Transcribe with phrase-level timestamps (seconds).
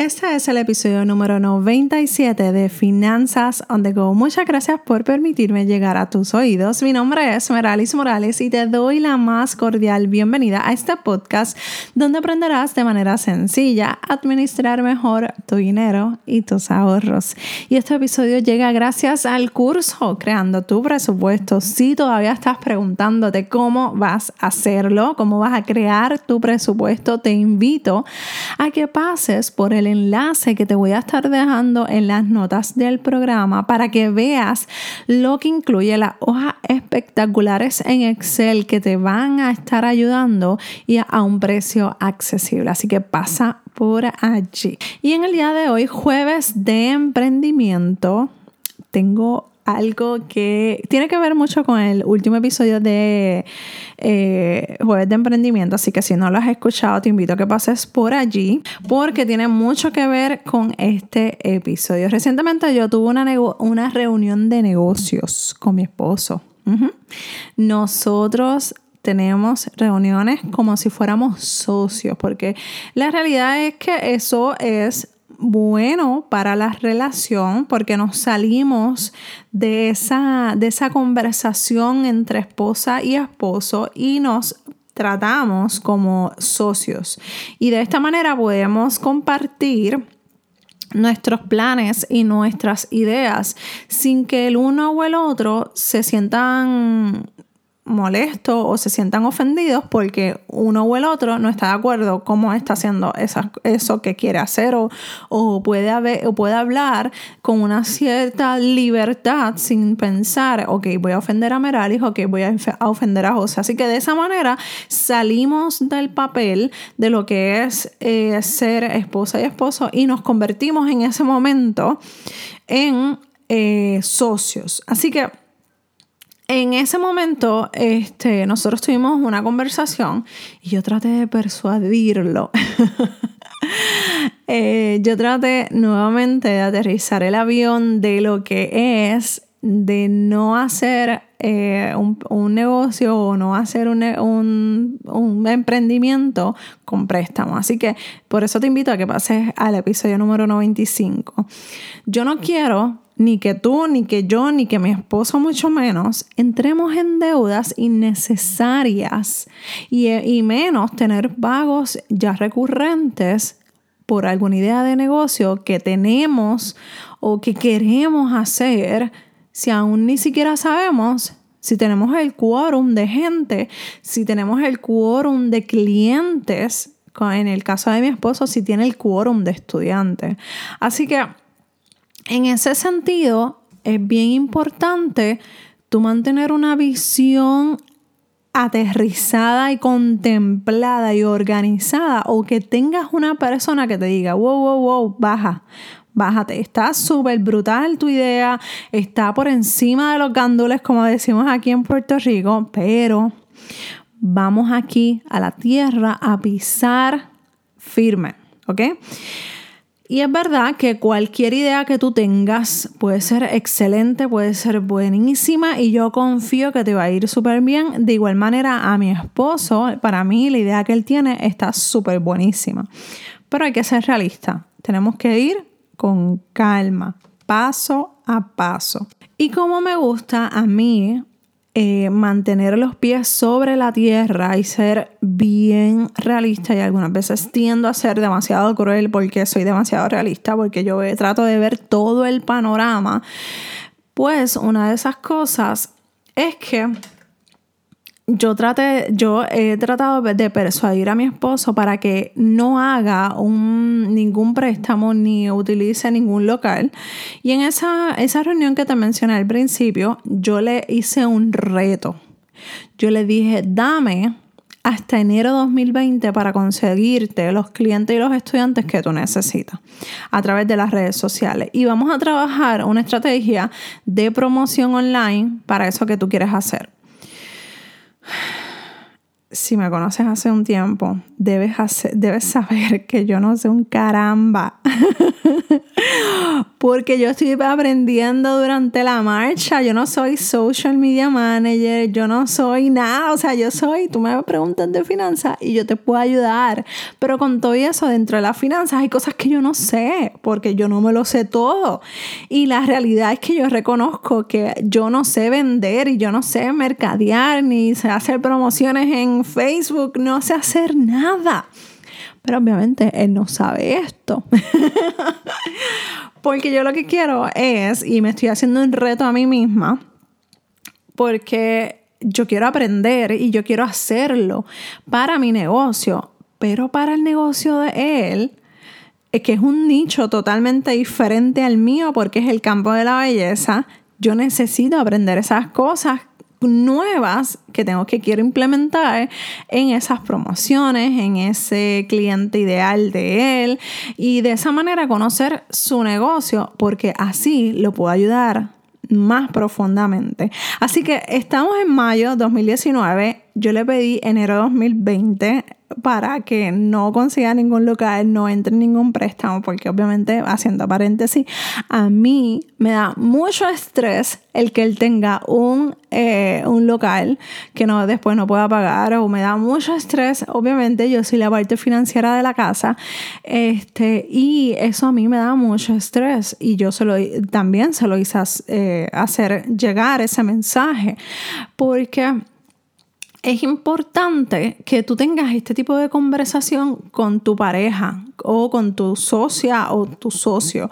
[0.00, 4.14] Este es el episodio número 97 de Finanzas on the Go.
[4.14, 6.82] Muchas gracias por permitirme llegar a tus oídos.
[6.82, 11.54] Mi nombre es Meralis Morales y te doy la más cordial bienvenida a este podcast
[11.94, 17.36] donde aprenderás de manera sencilla a administrar mejor tu dinero y tus ahorros.
[17.68, 21.60] Y este episodio llega gracias al curso Creando tu presupuesto.
[21.60, 27.32] Si todavía estás preguntándote cómo vas a hacerlo, cómo vas a crear tu presupuesto, te
[27.32, 28.06] invito
[28.56, 32.76] a que pases por el enlace que te voy a estar dejando en las notas
[32.76, 34.68] del programa para que veas
[35.06, 40.98] lo que incluye las hojas espectaculares en Excel que te van a estar ayudando y
[40.98, 42.70] a un precio accesible.
[42.70, 44.78] Así que pasa por allí.
[45.02, 48.28] Y en el día de hoy, jueves de emprendimiento,
[48.90, 53.44] tengo algo que tiene que ver mucho con el último episodio de
[53.98, 57.46] eh, Jueves de Emprendimiento, así que si no lo has escuchado, te invito a que
[57.46, 62.08] pases por allí porque tiene mucho que ver con este episodio.
[62.08, 63.26] Recientemente yo tuve una,
[63.58, 66.42] una reunión de negocios con mi esposo.
[67.56, 72.54] Nosotros tenemos reuniones como si fuéramos socios, porque
[72.94, 75.08] la realidad es que eso es
[75.40, 79.12] bueno para la relación porque nos salimos
[79.52, 84.60] de esa, de esa conversación entre esposa y esposo y nos
[84.94, 87.18] tratamos como socios.
[87.58, 90.06] Y de esta manera podemos compartir
[90.92, 93.56] nuestros planes y nuestras ideas
[93.88, 97.30] sin que el uno o el otro se sientan
[97.84, 102.52] molestos o se sientan ofendidos porque uno o el otro no está de acuerdo cómo
[102.52, 103.12] está haciendo
[103.64, 104.90] eso que quiere hacer o,
[105.28, 107.10] o, puede o puede hablar
[107.42, 112.54] con una cierta libertad sin pensar, ok, voy a ofender a Meralis, ok, voy a
[112.80, 113.60] ofender a José.
[113.60, 114.58] Así que de esa manera
[114.88, 120.88] salimos del papel de lo que es eh, ser esposa y esposo y nos convertimos
[120.90, 121.98] en ese momento
[122.66, 124.82] en eh, socios.
[124.86, 125.28] Así que
[126.50, 130.24] en ese momento, este, nosotros tuvimos una conversación
[130.60, 132.50] y yo traté de persuadirlo.
[134.52, 141.22] Eh, yo traté nuevamente de aterrizar el avión de lo que es de no hacer
[141.38, 147.56] eh, un, negocio o no hacer un, un, un, emprendimiento con préstamo.
[147.56, 147.94] Así que
[148.26, 151.46] por eso te invito a que pases al episodio número 95.
[152.06, 156.24] Yo no quiero ni que tú, ni que yo, ni que mi esposo mucho menos,
[156.36, 159.46] entremos en deudas innecesarias
[159.90, 163.60] y, y menos tener pagos ya recurrentes
[164.06, 166.76] por alguna idea de negocio que tenemos
[167.20, 169.12] o que queremos hacer
[169.52, 173.68] si aún ni siquiera sabemos si tenemos el quórum de gente,
[174.00, 178.96] si tenemos el quórum de clientes, en el caso de mi esposo, si tiene el
[178.96, 180.38] quórum de estudiantes.
[180.80, 181.22] Así que
[182.30, 185.40] en ese sentido, es bien importante
[185.88, 187.76] tú mantener una visión
[188.52, 194.80] aterrizada y contemplada y organizada o que tengas una persona que te diga, wow, wow,
[194.80, 195.64] wow, baja,
[196.14, 198.60] bájate, está súper brutal tu idea,
[198.92, 203.32] está por encima de los gandules como decimos aquí en Puerto Rico, pero
[204.20, 207.30] vamos aquí a la tierra a pisar
[207.76, 208.36] firme,
[208.68, 208.82] ¿ok?
[210.10, 215.78] Y es verdad que cualquier idea que tú tengas puede ser excelente, puede ser buenísima
[215.78, 218.06] y yo confío que te va a ir súper bien.
[218.06, 222.18] De igual manera a mi esposo, para mí la idea que él tiene está súper
[222.18, 222.88] buenísima.
[223.48, 224.66] Pero hay que ser realista.
[224.82, 225.64] Tenemos que ir
[225.96, 227.14] con calma,
[227.46, 229.06] paso a paso.
[229.38, 231.22] Y como me gusta a mí
[231.74, 236.74] eh, mantener los pies sobre la tierra y ser bien realista.
[236.74, 241.44] Y algunas veces tiendo a ser demasiado cruel porque soy demasiado realista, porque yo trato
[241.44, 243.22] de ver todo el panorama,
[244.14, 245.94] pues una de esas cosas
[246.34, 246.88] es que
[248.36, 254.14] yo traté, yo he tratado de persuadir a mi esposo para que no haga un,
[254.14, 256.92] ningún préstamo ni utilice ningún local.
[257.42, 262.16] Y en esa, esa reunión que te mencioné al principio, yo le hice un reto.
[262.98, 264.34] Yo le dije, dame
[264.82, 269.78] hasta enero 2020 para conseguirte los clientes y los estudiantes que tú necesitas
[270.30, 271.68] a través de las redes sociales.
[271.72, 273.70] Y vamos a trabajar una estrategia
[274.06, 276.99] de promoción online para eso que tú quieres hacer
[279.50, 281.72] si me conoces hace un tiempo, debes,
[282.14, 284.80] debes saber que yo no sé un caramba.
[286.80, 289.82] Porque yo estoy aprendiendo durante la marcha.
[289.82, 293.34] Yo no soy social media manager, yo no soy nada.
[293.34, 296.86] O sea, yo soy, tú me preguntas de finanzas y yo te puedo ayudar.
[297.18, 300.74] Pero con todo eso, dentro de las finanzas hay cosas que yo no sé, porque
[300.74, 302.00] yo no me lo sé todo.
[302.48, 306.42] Y la realidad es que yo reconozco que yo no sé vender y yo no
[306.42, 311.66] sé mercadear ni sé hacer promociones en Facebook, no sé hacer nada.
[312.40, 314.44] Pero obviamente él no sabe esto.
[316.42, 320.00] porque yo lo que quiero es, y me estoy haciendo un reto a mí misma,
[321.14, 324.64] porque yo quiero aprender y yo quiero hacerlo
[325.08, 328.52] para mi negocio, pero para el negocio de él,
[329.42, 333.86] que es un nicho totalmente diferente al mío porque es el campo de la belleza,
[334.18, 336.20] yo necesito aprender esas cosas
[336.60, 339.30] nuevas que tengo que quiero implementar
[339.68, 343.78] en esas promociones, en ese cliente ideal de él
[344.16, 348.70] y de esa manera conocer su negocio porque así lo puedo ayudar
[349.08, 350.50] más profundamente.
[350.78, 355.64] Así que estamos en mayo 2019, yo le pedí enero 2020
[356.02, 361.46] para que no consiga ningún local, no entre ningún préstamo, porque obviamente, haciendo paréntesis,
[361.88, 367.38] a mí me da mucho estrés el que él tenga un, eh, un local
[367.74, 371.50] que no, después no pueda pagar, o me da mucho estrés, obviamente yo soy la
[371.50, 372.96] parte financiera de la casa,
[373.42, 378.16] este, y eso a mí me da mucho estrés, y yo se también se lo
[378.16, 378.38] hice
[378.68, 381.16] eh, hacer llegar ese mensaje,
[381.76, 382.40] porque
[383.42, 389.16] es importante que tú tengas este tipo de conversación con tu pareja o con tu
[389.16, 390.90] socia o tu socio